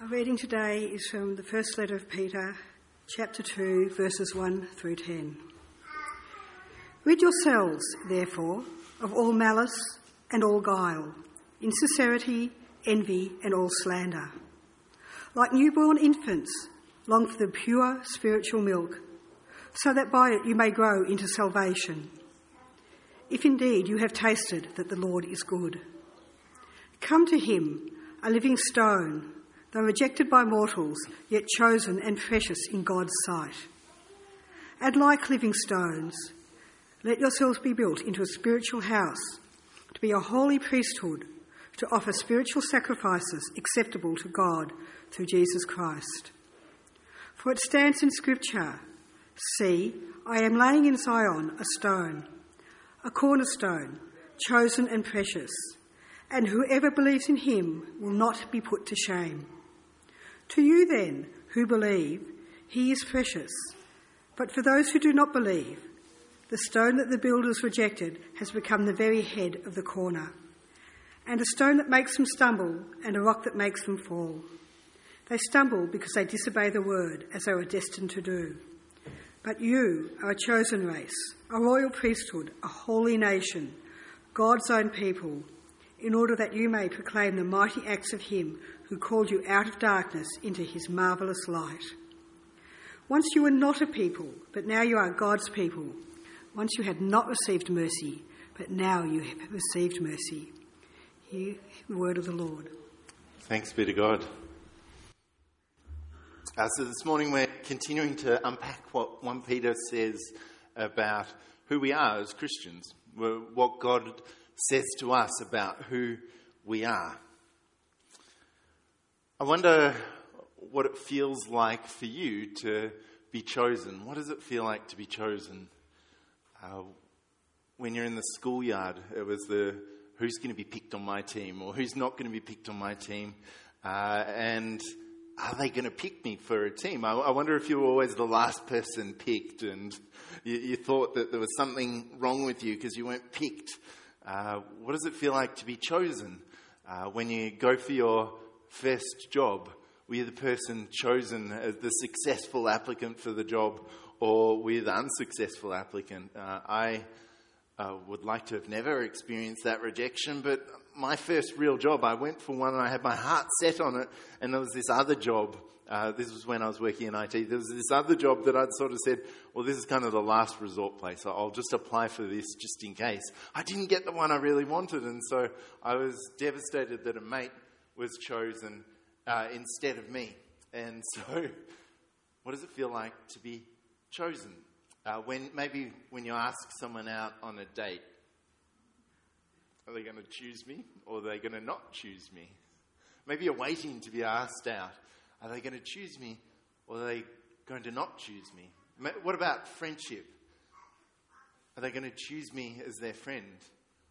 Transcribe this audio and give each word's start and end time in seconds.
Our 0.00 0.06
reading 0.06 0.36
today 0.36 0.84
is 0.84 1.08
from 1.10 1.34
the 1.34 1.42
first 1.42 1.76
letter 1.76 1.96
of 1.96 2.08
Peter, 2.08 2.54
chapter 3.08 3.42
2, 3.42 3.94
verses 3.96 4.32
1 4.32 4.68
through 4.76 4.94
10. 4.94 5.36
Rid 7.02 7.20
yourselves, 7.20 7.82
therefore, 8.08 8.62
of 9.00 9.12
all 9.12 9.32
malice 9.32 9.98
and 10.30 10.44
all 10.44 10.60
guile, 10.60 11.12
insincerity, 11.60 12.52
envy, 12.86 13.32
and 13.42 13.52
all 13.52 13.68
slander. 13.82 14.30
Like 15.34 15.52
newborn 15.52 15.98
infants, 15.98 16.68
long 17.08 17.26
for 17.26 17.38
the 17.38 17.48
pure 17.50 18.00
spiritual 18.04 18.62
milk, 18.62 19.00
so 19.74 19.92
that 19.92 20.12
by 20.12 20.28
it 20.28 20.46
you 20.46 20.54
may 20.54 20.70
grow 20.70 21.04
into 21.06 21.26
salvation. 21.26 22.08
If 23.30 23.44
indeed 23.44 23.88
you 23.88 23.96
have 23.96 24.12
tasted 24.12 24.68
that 24.76 24.90
the 24.90 25.00
Lord 25.00 25.24
is 25.24 25.42
good. 25.42 25.80
Come 27.00 27.26
to 27.26 27.38
him, 27.40 27.90
a 28.22 28.30
living 28.30 28.56
stone 28.56 29.34
though 29.72 29.80
rejected 29.80 30.30
by 30.30 30.44
mortals, 30.44 30.98
yet 31.28 31.46
chosen 31.56 32.00
and 32.02 32.18
precious 32.18 32.58
in 32.72 32.82
God's 32.82 33.12
sight. 33.26 33.54
And 34.80 34.96
like 34.96 35.28
living 35.28 35.52
stones, 35.52 36.14
let 37.04 37.20
yourselves 37.20 37.58
be 37.58 37.72
built 37.72 38.00
into 38.02 38.22
a 38.22 38.26
spiritual 38.26 38.80
house, 38.80 39.40
to 39.94 40.00
be 40.00 40.10
a 40.10 40.18
holy 40.18 40.58
priesthood, 40.58 41.26
to 41.76 41.86
offer 41.92 42.12
spiritual 42.12 42.62
sacrifices 42.62 43.50
acceptable 43.56 44.16
to 44.16 44.28
God 44.28 44.72
through 45.10 45.26
Jesus 45.26 45.64
Christ. 45.64 46.32
For 47.36 47.52
it 47.52 47.60
stands 47.60 48.02
in 48.02 48.10
Scripture 48.10 48.80
See, 49.56 49.94
I 50.26 50.42
am 50.42 50.58
laying 50.58 50.86
in 50.86 50.96
Zion 50.96 51.56
a 51.60 51.64
stone, 51.78 52.26
a 53.04 53.10
cornerstone, 53.10 54.00
chosen 54.48 54.88
and 54.88 55.04
precious, 55.04 55.50
and 56.30 56.48
whoever 56.48 56.90
believes 56.90 57.28
in 57.28 57.36
him 57.36 57.86
will 58.00 58.12
not 58.12 58.50
be 58.50 58.60
put 58.60 58.86
to 58.86 58.96
shame. 58.96 59.46
To 60.50 60.62
you, 60.62 60.86
then, 60.86 61.26
who 61.48 61.66
believe, 61.66 62.22
he 62.66 62.92
is 62.92 63.04
precious. 63.04 63.50
But 64.36 64.52
for 64.52 64.62
those 64.62 64.90
who 64.90 64.98
do 64.98 65.12
not 65.12 65.32
believe, 65.32 65.80
the 66.48 66.58
stone 66.58 66.96
that 66.96 67.10
the 67.10 67.18
builders 67.18 67.62
rejected 67.62 68.18
has 68.38 68.50
become 68.50 68.86
the 68.86 68.94
very 68.94 69.20
head 69.20 69.56
of 69.66 69.74
the 69.74 69.82
corner, 69.82 70.32
and 71.26 71.40
a 71.40 71.44
stone 71.44 71.76
that 71.76 71.90
makes 71.90 72.16
them 72.16 72.24
stumble, 72.24 72.82
and 73.04 73.16
a 73.16 73.20
rock 73.20 73.44
that 73.44 73.56
makes 73.56 73.84
them 73.84 73.98
fall. 73.98 74.40
They 75.28 75.36
stumble 75.36 75.86
because 75.86 76.12
they 76.14 76.24
disobey 76.24 76.70
the 76.70 76.80
word, 76.80 77.26
as 77.34 77.44
they 77.44 77.52
were 77.52 77.64
destined 77.64 78.10
to 78.10 78.22
do. 78.22 78.56
But 79.42 79.60
you 79.60 80.10
are 80.22 80.30
a 80.30 80.38
chosen 80.38 80.86
race, 80.86 81.34
a 81.50 81.60
royal 81.60 81.90
priesthood, 81.90 82.52
a 82.62 82.68
holy 82.68 83.18
nation, 83.18 83.74
God's 84.32 84.70
own 84.70 84.88
people, 84.88 85.42
in 86.00 86.14
order 86.14 86.36
that 86.36 86.54
you 86.54 86.68
may 86.68 86.88
proclaim 86.88 87.36
the 87.36 87.44
mighty 87.44 87.86
acts 87.86 88.12
of 88.12 88.22
Him 88.22 88.58
who 88.88 88.96
called 88.96 89.30
you 89.30 89.44
out 89.46 89.68
of 89.68 89.78
darkness 89.78 90.26
into 90.42 90.62
his 90.62 90.88
marvellous 90.88 91.46
light. 91.46 91.84
Once 93.08 93.26
you 93.34 93.42
were 93.42 93.50
not 93.50 93.82
a 93.82 93.86
people, 93.86 94.28
but 94.52 94.66
now 94.66 94.82
you 94.82 94.96
are 94.96 95.10
God's 95.10 95.48
people. 95.50 95.86
Once 96.54 96.72
you 96.78 96.84
had 96.84 97.00
not 97.00 97.28
received 97.28 97.68
mercy, 97.68 98.22
but 98.56 98.70
now 98.70 99.04
you 99.04 99.20
have 99.20 99.52
received 99.52 100.00
mercy. 100.00 100.50
Hear 101.30 101.54
the 101.88 101.96
word 101.96 102.16
of 102.16 102.24
the 102.24 102.32
Lord. 102.32 102.68
Thanks 103.40 103.72
be 103.72 103.84
to 103.84 103.92
God. 103.92 104.24
Uh, 106.56 106.68
so 106.68 106.84
this 106.84 107.04
morning 107.04 107.30
we're 107.30 107.46
continuing 107.64 108.16
to 108.16 108.46
unpack 108.46 108.82
what 108.92 109.22
1 109.22 109.42
Peter 109.42 109.74
says 109.90 110.16
about 110.76 111.26
who 111.66 111.78
we 111.78 111.92
are 111.92 112.18
as 112.18 112.32
Christians, 112.32 112.94
what 113.14 113.80
God 113.80 114.22
says 114.58 114.84
to 114.98 115.12
us 115.12 115.40
about 115.40 115.82
who 115.88 116.16
we 116.64 116.84
are. 116.84 117.18
I 119.40 119.44
wonder 119.44 119.94
what 120.56 120.84
it 120.84 120.98
feels 120.98 121.48
like 121.48 121.86
for 121.86 122.06
you 122.06 122.54
to 122.62 122.90
be 123.30 123.40
chosen. 123.40 124.04
What 124.04 124.16
does 124.16 124.30
it 124.30 124.42
feel 124.42 124.64
like 124.64 124.88
to 124.88 124.96
be 124.96 125.06
chosen? 125.06 125.68
Uh, 126.62 126.82
when 127.76 127.94
you're 127.94 128.04
in 128.04 128.16
the 128.16 128.22
schoolyard, 128.34 128.96
it 129.16 129.22
was 129.22 129.40
the 129.48 129.76
who's 130.16 130.38
going 130.38 130.50
to 130.50 130.56
be 130.56 130.64
picked 130.64 130.94
on 130.94 131.04
my 131.04 131.22
team 131.22 131.62
or 131.62 131.72
who's 131.72 131.94
not 131.94 132.12
going 132.12 132.24
to 132.24 132.32
be 132.32 132.40
picked 132.40 132.68
on 132.68 132.76
my 132.76 132.94
team, 132.94 133.36
uh, 133.84 134.24
and 134.34 134.80
are 135.40 135.54
they 135.54 135.68
going 135.68 135.84
to 135.84 135.90
pick 135.92 136.24
me 136.24 136.34
for 136.34 136.64
a 136.64 136.70
team? 136.70 137.04
I, 137.04 137.12
I, 137.12 137.30
wonder 137.30 137.56
if 137.56 137.68
you 137.68 137.78
were 137.78 137.86
always 137.86 138.16
the 138.16 138.24
last 138.24 138.66
person 138.66 139.14
picked 139.14 139.62
and 139.62 139.96
you, 140.42 140.56
you 140.56 140.76
thought 140.76 141.14
that 141.14 141.30
there 141.30 141.38
was 141.38 141.56
something 141.56 142.08
wrong 142.18 142.44
with 142.44 142.64
you 142.64 142.74
because 142.74 142.96
you 142.96 143.06
weren't 143.06 143.30
picked. 143.30 143.78
Uh, 144.28 144.60
what 144.82 144.92
does 144.92 145.06
it 145.06 145.14
feel 145.14 145.32
like 145.32 145.56
to 145.56 145.64
be 145.64 145.74
chosen 145.74 146.38
uh, 146.86 147.04
when 147.04 147.30
you 147.30 147.50
go 147.50 147.78
for 147.78 147.92
your 147.92 148.30
first 148.68 149.28
job? 149.30 149.70
Were 150.06 150.16
you 150.16 150.26
the 150.26 150.32
person 150.32 150.86
chosen 150.90 151.50
as 151.50 151.76
the 151.76 151.88
successful 151.88 152.68
applicant 152.68 153.18
for 153.18 153.32
the 153.32 153.42
job, 153.42 153.80
or 154.20 154.62
were 154.62 154.72
you 154.72 154.80
the 154.82 154.94
unsuccessful 154.94 155.72
applicant? 155.72 156.30
Uh, 156.36 156.60
I 156.68 157.04
uh, 157.78 157.94
would 158.06 158.22
like 158.22 158.44
to 158.46 158.56
have 158.56 158.68
never 158.68 159.02
experienced 159.02 159.64
that 159.64 159.80
rejection, 159.80 160.42
but 160.42 160.60
my 160.94 161.16
first 161.16 161.54
real 161.56 161.78
job, 161.78 162.04
I 162.04 162.12
went 162.12 162.42
for 162.42 162.54
one 162.54 162.74
and 162.74 162.82
I 162.82 162.90
had 162.90 163.02
my 163.02 163.16
heart 163.16 163.46
set 163.62 163.80
on 163.80 163.96
it, 163.96 164.08
and 164.42 164.52
there 164.52 164.60
was 164.60 164.72
this 164.74 164.90
other 164.90 165.14
job. 165.14 165.56
Uh, 165.88 166.12
this 166.12 166.30
was 166.30 166.46
when 166.46 166.60
I 166.60 166.66
was 166.66 166.78
working 166.78 167.06
in 167.06 167.14
IT. 167.14 167.48
There 167.48 167.56
was 167.56 167.70
this 167.70 167.90
other 167.90 168.14
job 168.14 168.44
that 168.44 168.54
I'd 168.54 168.72
sort 168.72 168.92
of 168.92 168.98
said, 169.04 169.20
well, 169.54 169.64
this 169.64 169.78
is 169.78 169.86
kind 169.86 170.04
of 170.04 170.12
the 170.12 170.20
last 170.22 170.60
resort 170.60 170.98
place. 170.98 171.24
I'll 171.24 171.50
just 171.50 171.72
apply 171.72 172.08
for 172.08 172.24
this 172.24 172.44
just 172.60 172.84
in 172.84 172.94
case. 172.94 173.22
I 173.54 173.62
didn't 173.62 173.86
get 173.86 174.04
the 174.04 174.12
one 174.12 174.30
I 174.30 174.36
really 174.36 174.64
wanted, 174.64 175.04
and 175.04 175.22
so 175.28 175.48
I 175.82 175.94
was 175.94 176.14
devastated 176.38 177.04
that 177.04 177.16
a 177.16 177.22
mate 177.22 177.52
was 177.96 178.18
chosen 178.18 178.84
uh, 179.26 179.46
instead 179.54 179.96
of 179.96 180.10
me. 180.10 180.36
And 180.74 181.02
so, 181.14 181.22
what 182.42 182.52
does 182.52 182.64
it 182.64 182.70
feel 182.70 182.90
like 182.90 183.14
to 183.28 183.38
be 183.38 183.62
chosen? 184.10 184.52
Uh, 185.06 185.16
when 185.24 185.48
maybe 185.54 185.90
when 186.10 186.26
you 186.26 186.34
ask 186.34 186.70
someone 186.78 187.08
out 187.08 187.32
on 187.42 187.58
a 187.58 187.64
date, 187.74 188.02
are 189.86 189.94
they 189.94 190.02
going 190.02 190.16
to 190.16 190.30
choose 190.30 190.66
me 190.66 190.84
or 191.06 191.18
are 191.18 191.22
they 191.22 191.38
going 191.38 191.52
to 191.52 191.62
not 191.62 191.92
choose 191.92 192.30
me? 192.30 192.50
Maybe 193.26 193.46
you're 193.46 193.54
waiting 193.54 194.00
to 194.00 194.10
be 194.10 194.22
asked 194.22 194.66
out. 194.66 194.92
Are 195.42 195.48
they 195.48 195.60
going 195.60 195.74
to 195.74 195.84
choose 195.84 196.18
me 196.18 196.38
or 196.86 196.96
are 196.96 197.06
they 197.06 197.22
going 197.66 197.82
to 197.84 197.90
not 197.90 198.18
choose 198.18 198.50
me? 198.56 198.70
What 199.22 199.34
about 199.34 199.68
friendship? 199.68 200.26
Are 201.76 201.80
they 201.80 201.90
going 201.90 202.10
to 202.10 202.16
choose 202.16 202.52
me 202.52 202.82
as 202.86 202.98
their 202.98 203.12
friend? 203.12 203.46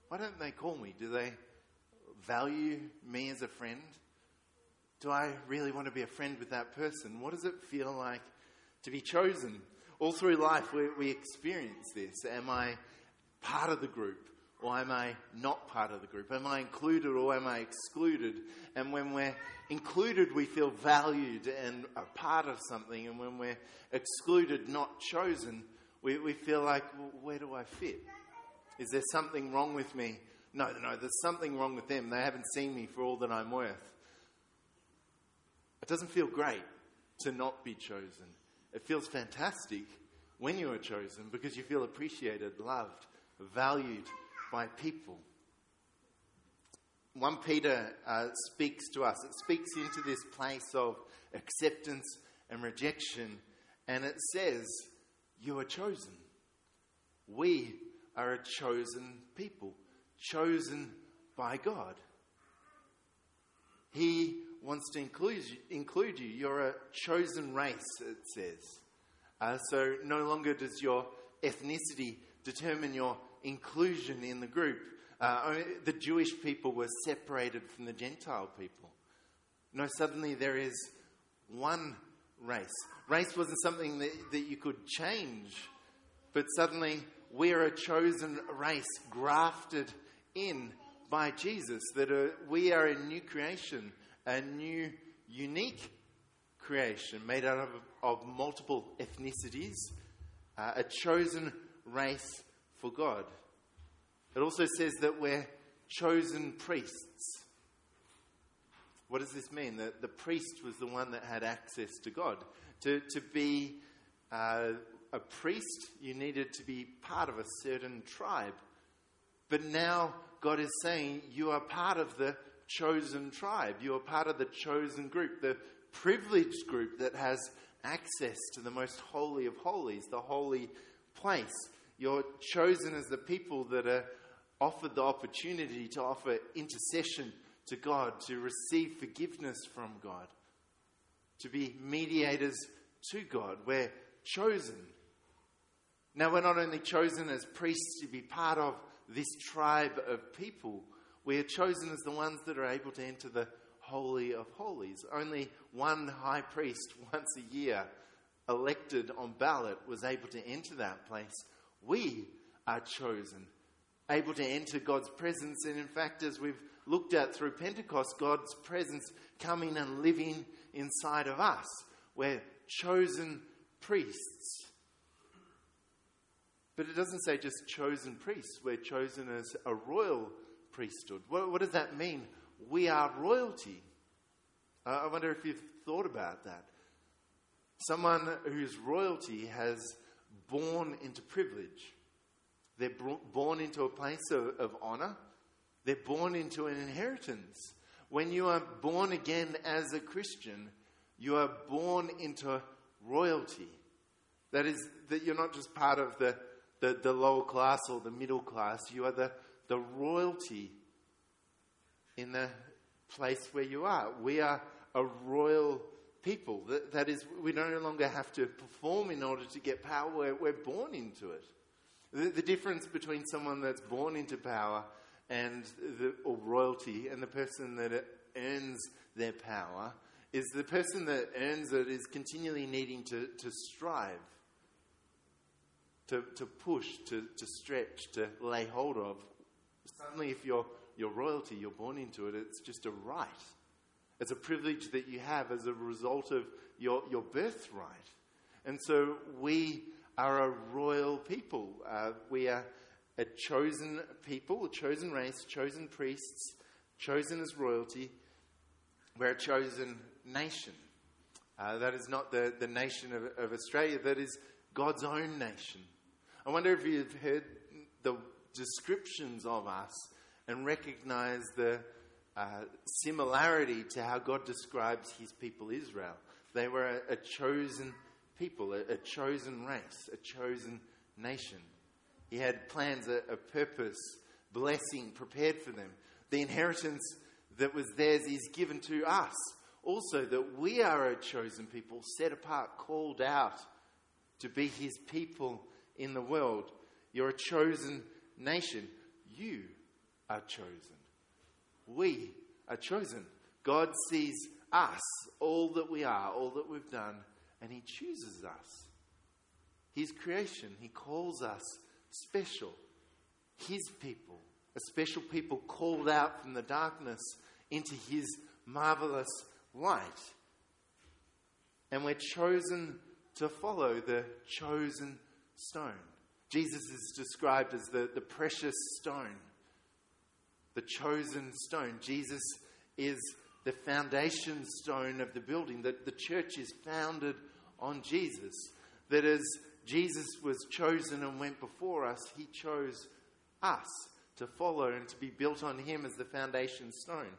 Why 0.08 0.18
don't 0.18 0.40
they 0.40 0.52
call 0.52 0.78
me? 0.78 0.94
Do 0.98 1.10
they 1.10 1.34
value 2.26 2.80
me 3.06 3.30
as 3.30 3.42
a 3.42 3.48
friend? 3.48 3.82
Do 5.02 5.12
I 5.12 5.32
really 5.48 5.72
want 5.72 5.88
to 5.88 5.92
be 5.92 6.02
a 6.02 6.08
friend 6.08 6.38
with 6.40 6.50
that 6.52 6.76
person? 6.76 7.20
What 7.20 7.32
does 7.32 7.44
it 7.44 7.54
feel 7.70 7.92
like 7.92 8.22
to 8.84 8.92
be 8.92 9.02
chosen? 9.02 9.62
All 10.00 10.12
through 10.12 10.38
life, 10.38 10.74
we, 10.74 10.88
we 10.98 11.10
experience 11.12 11.92
this. 11.94 12.24
Am 12.24 12.50
I 12.50 12.78
part 13.42 13.70
of 13.70 13.82
the 13.82 13.88
group? 13.88 14.30
Or 14.62 14.78
am 14.78 14.92
I 14.92 15.16
not 15.36 15.68
part 15.68 15.92
of 15.92 16.02
the 16.02 16.08
group? 16.08 16.32
Am 16.32 16.48
I 16.48 16.60
included 16.60 17.10
or 17.10 17.36
am 17.36 17.46
I 17.46 17.60
excluded? 17.60 18.36
And 18.76 18.92
when 18.92 19.14
we're 19.14 19.36
included, 19.70 20.34
we 20.34 20.46
feel 20.46 20.72
valued 20.72 21.48
and 21.64 21.86
a 21.96 22.02
part 22.18 22.48
of 22.48 22.60
something. 22.68 23.08
And 23.08 23.20
when 23.20 23.38
we're 23.38 23.58
excluded, 23.92 24.68
not 24.68 25.00
chosen, 25.00 25.64
we, 26.02 26.18
we 26.18 26.34
feel 26.34 26.64
like, 26.64 26.84
well, 26.98 27.12
where 27.22 27.38
do 27.38 27.54
I 27.54 27.64
fit? 27.64 28.02
Is 28.80 28.90
there 28.92 29.04
something 29.12 29.52
wrong 29.52 29.74
with 29.74 29.94
me? 29.96 30.20
No, 30.54 30.72
no, 30.82 30.96
there's 30.96 31.22
something 31.22 31.58
wrong 31.58 31.76
with 31.76 31.88
them. 31.88 32.10
They 32.10 32.22
haven't 32.22 32.46
seen 32.54 32.76
me 32.76 32.88
for 32.88 33.02
all 33.02 33.18
that 33.18 33.32
I'm 33.32 33.52
worth. 33.52 33.92
It 35.84 35.88
doesn't 35.88 36.10
feel 36.10 36.28
great 36.28 36.64
to 37.20 37.32
not 37.32 37.64
be 37.64 37.76
chosen. 37.76 38.26
It 38.74 38.86
feels 38.86 39.08
fantastic 39.08 39.86
when 40.40 40.58
you 40.58 40.72
are 40.72 40.78
chosen 40.78 41.26
because 41.32 41.56
you 41.56 41.64
feel 41.64 41.84
appreciated, 41.84 42.54
loved, 42.60 43.06
valued 43.54 44.06
by 44.52 44.68
people. 44.68 45.18
1 47.14 47.38
Peter 47.38 47.94
uh, 48.06 48.28
speaks 48.52 48.90
to 48.90 49.04
us. 49.04 49.24
It 49.24 49.34
speaks 49.44 49.70
into 49.76 50.02
this 50.06 50.24
place 50.36 50.76
of 50.76 50.98
acceptance 51.34 52.06
and 52.50 52.62
rejection, 52.62 53.40
and 53.88 54.06
it 54.06 54.20
says, 54.34 54.66
You 55.42 55.60
are 55.60 55.64
chosen. 55.64 56.14
We 57.28 57.74
are 58.16 58.34
a 58.34 58.44
chosen 58.44 59.20
people 59.36 59.74
chosen 60.20 60.92
by 61.36 61.58
God. 61.58 61.96
He 63.92 64.42
wants 64.62 64.90
to 64.92 65.00
include 65.00 65.44
you, 65.50 65.58
include 65.70 66.20
you. 66.20 66.28
You're 66.28 66.68
a 66.68 66.74
chosen 66.94 67.54
race, 67.54 68.02
it 68.02 68.18
says. 68.34 68.60
Uh, 69.40 69.58
so 69.70 69.96
no 70.04 70.26
longer 70.26 70.54
does 70.54 70.82
your 70.82 71.06
ethnicity 71.44 72.18
determine 72.44 72.94
your 72.94 73.18
inclusion 73.44 74.24
in 74.24 74.40
the 74.40 74.48
group. 74.48 74.80
Uh, 75.20 75.56
the 75.86 75.94
Jewish 75.94 76.30
people 76.44 76.72
were 76.72 76.90
separated 77.06 77.64
from 77.64 77.86
the 77.86 77.94
Gentile 77.94 78.50
people. 78.60 78.90
No, 79.74 79.88
suddenly 79.98 80.36
there 80.36 80.58
is 80.58 80.74
one 81.48 81.96
race. 82.42 82.74
Race 83.10 83.36
wasn't 83.36 83.62
something 83.62 84.00
that, 84.00 84.12
that 84.32 84.50
you 84.50 84.58
could 84.58 84.86
change, 84.86 85.56
but 86.34 86.46
suddenly 86.56 87.00
we're 87.32 87.64
a 87.64 87.76
chosen 87.76 88.40
race, 88.58 88.86
grafted 89.10 89.92
in 90.36 90.72
by 91.10 91.32
Jesus, 91.32 91.82
that 91.96 92.12
are, 92.12 92.32
we 92.50 92.72
are 92.74 92.88
a 92.88 93.00
new 93.06 93.22
creation, 93.22 93.92
a 94.26 94.42
new 94.42 94.92
unique 95.28 95.90
creation 96.60 97.26
made 97.26 97.46
out 97.46 97.60
of, 97.60 97.70
of 98.04 98.26
multiple 98.26 98.86
ethnicities, 99.00 99.76
uh, 100.58 100.74
a 100.76 100.84
chosen 100.84 101.54
race 101.86 102.44
for 102.80 102.92
God. 102.92 103.26
It 104.36 104.40
also 104.40 104.66
says 104.78 104.94
that 105.02 105.20
we're 105.20 105.48
chosen 105.90 106.54
priests. 106.54 107.44
What 109.10 109.20
does 109.20 109.32
this 109.32 109.52
mean? 109.52 109.78
That 109.78 110.02
the 110.02 110.08
priest 110.08 110.64
was 110.64 110.76
the 110.78 110.88
one 110.88 111.12
that 111.12 111.24
had 111.24 111.44
access 111.44 111.98
to 112.04 112.10
God. 112.10 112.38
To, 112.82 113.02
to 113.12 113.22
be 113.34 113.78
uh, 114.32 114.74
a 115.14 115.20
priest, 115.20 115.88
you 116.02 116.14
needed 116.14 116.54
to 116.54 116.64
be 116.64 116.86
part 117.02 117.30
of 117.30 117.40
a 117.40 117.46
certain 117.64 118.04
tribe. 118.06 118.54
But 119.50 119.64
now 119.64 120.14
God 120.42 120.60
is 120.60 120.70
saying 120.82 121.22
you 121.32 121.52
are 121.52 121.62
part 121.62 121.98
of 121.98 122.18
the 122.18 122.36
chosen 122.68 123.32
tribe. 123.32 123.76
You 123.82 123.96
are 123.96 124.00
part 124.00 124.28
of 124.28 124.38
the 124.38 124.46
chosen 124.46 125.08
group, 125.08 125.42
the 125.42 125.58
privileged 125.94 126.68
group 126.68 127.00
that 127.00 127.16
has 127.16 127.40
access 127.84 128.38
to 128.54 128.62
the 128.62 128.72
most 128.72 129.00
holy 129.00 129.46
of 129.46 129.56
holies, 129.58 130.04
the 130.12 130.20
holy 130.20 130.70
place. 131.16 131.70
You're 131.98 132.24
chosen 132.40 132.94
as 132.94 133.06
the 133.08 133.18
people 133.18 133.64
that 133.66 133.88
are 133.88 134.06
offered 134.60 134.96
the 134.96 135.04
opportunity 135.04 135.88
to 135.90 136.02
offer 136.04 136.38
intercession 136.56 137.34
to 137.68 137.76
God, 137.76 138.20
to 138.28 138.40
receive 138.40 138.98
forgiveness 139.00 139.58
from 139.74 139.94
God, 140.02 140.28
to 141.40 141.50
be 141.50 141.76
mediators 141.82 142.58
to 143.12 143.22
God. 143.22 143.58
We're 143.66 143.92
chosen. 144.24 144.76
Now, 146.16 146.32
we're 146.32 146.42
not 146.42 146.58
only 146.58 146.80
chosen 146.80 147.30
as 147.30 147.46
priests 147.46 148.00
to 148.02 148.08
be 148.08 148.22
part 148.22 148.58
of 148.58 148.76
this 149.10 149.28
tribe 149.52 150.02
of 150.08 150.34
people, 150.34 150.84
we 151.26 151.38
are 151.38 151.44
chosen 151.44 151.92
as 151.92 152.00
the 152.00 152.12
ones 152.12 152.40
that 152.46 152.58
are 152.58 152.66
able 152.66 152.92
to 152.92 153.06
enter 153.06 153.30
the 153.30 153.48
Holy 153.80 154.34
of 154.34 154.48
Holies. 154.58 155.06
Only 155.14 155.50
one 155.74 156.08
high 156.08 156.42
priest 156.42 156.94
once 157.14 157.38
a 157.38 157.54
year, 157.54 157.86
elected 158.50 159.12
on 159.18 159.34
ballot, 159.38 159.78
was 159.88 160.04
able 160.04 160.28
to 160.30 160.48
enter 160.48 160.76
that 160.76 161.06
place. 161.08 161.44
We 161.88 162.26
are 162.68 162.82
chosen, 162.82 163.48
able 164.12 164.34
to 164.34 164.44
enter 164.44 164.80
God's 164.80 165.10
presence. 165.10 165.66
And 165.66 165.80
in 165.80 165.88
fact, 165.88 166.22
as 166.22 166.40
we've 166.40 166.60
looked 166.86 167.14
at 167.14 167.34
through 167.34 167.52
Pentecost, 167.52 168.16
God's 168.20 168.54
presence 168.64 169.10
coming 169.40 169.78
and 169.78 170.02
living 170.02 170.46
inside 170.74 171.28
of 171.28 171.40
us. 171.40 171.66
We're 172.16 172.42
chosen 172.68 173.42
priests. 173.80 174.66
But 176.76 176.88
it 176.90 176.96
doesn't 176.96 177.24
say 177.24 177.38
just 177.38 177.68
chosen 177.68 178.16
priests, 178.16 178.60
we're 178.64 178.78
chosen 178.78 179.30
as 179.36 179.56
a 179.66 179.74
royal 179.74 180.30
priesthood. 180.72 181.22
What, 181.28 181.52
what 181.52 181.62
does 181.62 181.72
that 181.72 181.98
mean? 181.98 182.24
We 182.70 182.88
are 182.88 183.12
royalty. 183.18 183.82
I 184.86 185.08
wonder 185.08 185.32
if 185.32 185.44
you've 185.44 185.62
thought 185.86 186.06
about 186.06 186.44
that. 186.46 186.66
Someone 187.80 188.30
whose 188.46 188.78
royalty 188.78 189.48
has 189.48 189.96
born 190.50 190.98
into 191.04 191.22
privilege. 191.22 191.94
They're 192.78 192.92
born 193.34 193.60
into 193.60 193.84
a 193.84 193.90
place 193.90 194.32
of, 194.32 194.60
of 194.60 194.76
honor. 194.82 195.16
They're 195.86 195.96
born 195.96 196.36
into 196.36 196.68
an 196.68 196.80
inheritance. 196.80 197.74
When 198.10 198.32
you 198.32 198.48
are 198.48 198.62
born 198.82 199.12
again 199.12 199.56
as 199.66 199.94
a 199.94 200.00
Christian, 200.00 200.70
you 201.18 201.36
are 201.38 201.52
born 201.70 202.10
into 202.20 202.62
royalty. 203.06 203.68
That 204.52 204.66
is, 204.66 204.78
that 205.10 205.24
you're 205.24 205.36
not 205.36 205.54
just 205.54 205.74
part 205.74 206.00
of 206.00 206.18
the, 206.20 206.36
the, 206.80 206.98
the 207.02 207.14
lower 207.14 207.44
class 207.44 207.80
or 207.90 208.00
the 208.00 208.12
middle 208.12 208.40
class, 208.40 208.92
you 208.94 209.06
are 209.06 209.12
the, 209.12 209.32
the 209.68 209.80
royalty 209.80 210.72
in 212.16 212.32
the 212.32 212.50
place 213.10 213.50
where 213.52 213.64
you 213.64 213.86
are. 213.86 214.10
We 214.22 214.40
are 214.42 214.62
a 214.96 215.04
royal 215.04 215.82
people. 216.24 216.62
That, 216.68 216.92
that 216.94 217.10
is, 217.10 217.26
we 217.42 217.52
no 217.52 217.80
longer 217.80 218.08
have 218.08 218.32
to 218.34 218.46
perform 218.46 219.12
in 219.12 219.24
order 219.24 219.46
to 219.46 219.60
get 219.60 219.84
power, 219.84 220.10
we're, 220.10 220.36
we're 220.36 220.54
born 220.54 220.94
into 220.94 221.32
it. 221.32 221.46
The, 222.14 222.30
the, 222.30 222.42
difference 222.42 222.86
between 222.86 223.26
someone 223.26 223.62
that's 223.62 223.82
born 223.82 224.16
into 224.16 224.38
power 224.38 224.84
and 225.30 225.66
the, 226.00 226.16
or 226.24 226.38
royalty 226.38 227.10
and 227.10 227.22
the 227.22 227.28
person 227.28 227.76
that 227.76 228.06
earns 228.36 228.80
their 229.16 229.34
power 229.34 229.94
is 230.32 230.46
the 230.56 230.64
person 230.64 231.06
that 231.06 231.30
earns 231.40 231.74
it 231.74 231.88
is 231.88 232.06
continually 232.06 232.66
needing 232.66 233.04
to, 233.06 233.28
to 233.40 233.52
strive, 233.52 234.20
to, 236.08 236.24
to 236.36 236.46
push, 236.46 236.88
to, 237.08 237.26
to 237.38 237.46
stretch, 237.46 238.12
to 238.14 238.28
lay 238.42 238.66
hold 238.66 238.98
of. 238.98 239.18
Suddenly, 239.98 240.32
if 240.32 240.46
you're, 240.46 240.66
you're 240.96 241.12
royalty, 241.12 241.56
you're 241.56 241.72
born 241.72 241.98
into 241.98 242.28
it, 242.28 242.36
it's 242.36 242.62
just 242.62 242.86
a 242.86 242.92
right. 242.92 243.28
It's 244.20 244.32
a 244.32 244.36
privilege 244.36 244.92
that 244.92 245.08
you 245.08 245.20
have 245.20 245.52
as 245.52 245.66
a 245.66 245.74
result 245.74 246.32
of 246.32 246.46
your, 246.80 247.04
your 247.12 247.22
birthright. 247.22 248.12
And 248.66 248.80
so 248.82 249.18
we 249.40 249.84
are 250.18 250.46
a 250.46 250.50
royal 250.72 251.18
people. 251.18 251.70
Uh, 251.88 252.12
we 252.30 252.48
are 252.48 252.66
a 253.18 253.26
chosen 253.26 254.02
people, 254.26 254.66
a 254.66 254.70
chosen 254.70 255.12
race, 255.12 255.46
chosen 255.46 255.88
priests, 255.88 256.54
chosen 256.98 257.42
as 257.42 257.56
royalty. 257.56 258.12
We're 259.18 259.32
a 259.32 259.38
chosen 259.38 259.98
nation. 260.26 260.74
Uh, 261.60 261.78
that 261.80 261.94
is 261.94 262.08
not 262.08 262.32
the, 262.32 262.54
the 262.60 262.68
nation 262.68 263.14
of, 263.14 263.24
of 263.44 263.54
Australia, 263.54 263.98
that 264.04 264.20
is 264.20 264.38
God's 264.74 265.04
own 265.04 265.40
nation. 265.40 265.82
I 266.46 266.52
wonder 266.52 266.72
if 266.72 266.86
you've 266.86 267.14
heard 267.14 267.44
the 268.04 268.16
descriptions 268.54 269.46
of 269.46 269.68
us 269.68 269.92
and 270.48 270.66
recognize 270.66 271.44
the 271.56 271.80
uh, 272.38 272.66
similarity 272.86 273.84
to 273.84 274.04
how 274.04 274.20
God 274.20 274.46
describes 274.46 275.12
his 275.20 275.32
people 275.32 275.72
Israel. 275.72 276.16
They 276.54 276.68
were 276.68 276.88
a, 276.88 277.14
a 277.14 277.16
chosen 277.16 277.94
people, 278.38 278.74
a, 278.74 278.82
a, 278.94 278.98
chosen 278.98 279.66
race, 279.66 280.10
a 280.14 280.18
chosen 280.18 280.80
nation. 281.18 281.58
He 282.30 282.38
had 282.38 282.70
plans, 282.70 283.08
a, 283.08 283.22
a 283.32 283.38
purpose, 283.38 283.98
blessing 284.54 285.12
prepared 285.16 285.62
for 285.64 285.72
them. 285.72 285.90
The 286.30 286.42
inheritance 286.42 287.02
that 287.58 287.74
was 287.74 287.92
theirs 287.98 288.26
is 288.28 288.50
given 288.54 288.82
to 288.82 289.04
us. 289.06 289.34
Also, 289.84 290.26
that 290.26 290.60
we 290.60 290.84
are 290.84 291.08
a 291.08 291.16
chosen 291.16 291.66
people, 291.66 292.02
set 292.18 292.32
apart, 292.32 292.78
called 292.78 293.22
out 293.22 293.60
to 294.40 294.50
be 294.50 294.68
his 294.68 294.98
people 295.10 295.64
in 295.98 296.14
the 296.14 296.22
world. 296.22 296.72
You're 297.14 297.30
a 297.30 297.34
chosen 297.34 298.04
nation. 298.38 298.88
You 299.34 299.64
are 300.30 300.42
chosen. 300.42 300.97
We 301.88 302.34
are 302.68 302.78
chosen. 302.78 303.26
God 303.64 303.90
sees 304.10 304.36
us, 304.72 305.02
all 305.40 305.74
that 305.74 305.90
we 305.90 306.04
are, 306.04 306.32
all 306.32 306.52
that 306.52 306.70
we've 306.70 306.90
done, 306.92 307.16
and 307.62 307.72
he 307.72 307.82
chooses 307.86 308.44
us. 308.44 308.88
His 309.96 310.12
creation, 310.12 310.76
he 310.80 310.90
calls 310.90 311.42
us 311.42 311.62
special. 312.12 312.74
His 313.68 313.90
people, 314.00 314.40
a 314.76 314.80
special 314.82 315.22
people 315.24 315.58
called 315.68 316.08
out 316.08 316.42
from 316.42 316.54
the 316.54 316.62
darkness 316.62 317.22
into 317.72 317.96
his 318.10 318.26
marvelous 318.66 319.28
light. 319.74 320.02
And 321.92 322.04
we're 322.04 322.14
chosen 322.14 323.00
to 323.36 323.50
follow 323.50 324.00
the 324.00 324.24
chosen 324.48 325.18
stone. 325.56 326.00
Jesus 326.50 326.84
is 326.84 327.14
described 327.16 327.74
as 327.74 327.88
the, 327.88 328.10
the 328.14 328.22
precious 328.22 328.76
stone, 329.00 329.36
the 330.78 330.82
chosen 330.84 331.52
stone. 331.54 331.96
Jesus 332.00 332.44
is 333.00 333.18
the 333.64 333.72
foundation 333.72 334.64
stone 334.64 335.20
of 335.22 335.34
the 335.34 335.40
building, 335.40 335.82
that 335.82 336.06
the 336.06 336.12
church 336.12 336.60
is 336.60 336.72
founded 336.86 337.34
on 337.80 338.04
Jesus. 338.04 338.54
That 339.10 339.26
as 339.26 339.42
Jesus 339.88 340.28
was 340.44 340.68
chosen 340.70 341.24
and 341.24 341.40
went 341.40 341.60
before 341.60 342.06
us, 342.06 342.20
he 342.38 342.46
chose 342.54 343.08
us 343.64 343.88
to 344.36 344.46
follow 344.46 344.90
and 344.90 345.08
to 345.08 345.20
be 345.20 345.32
built 345.32 345.64
on 345.64 345.80
him 345.80 346.06
as 346.06 346.14
the 346.14 346.26
foundation 346.26 346.92
stone. 346.92 347.34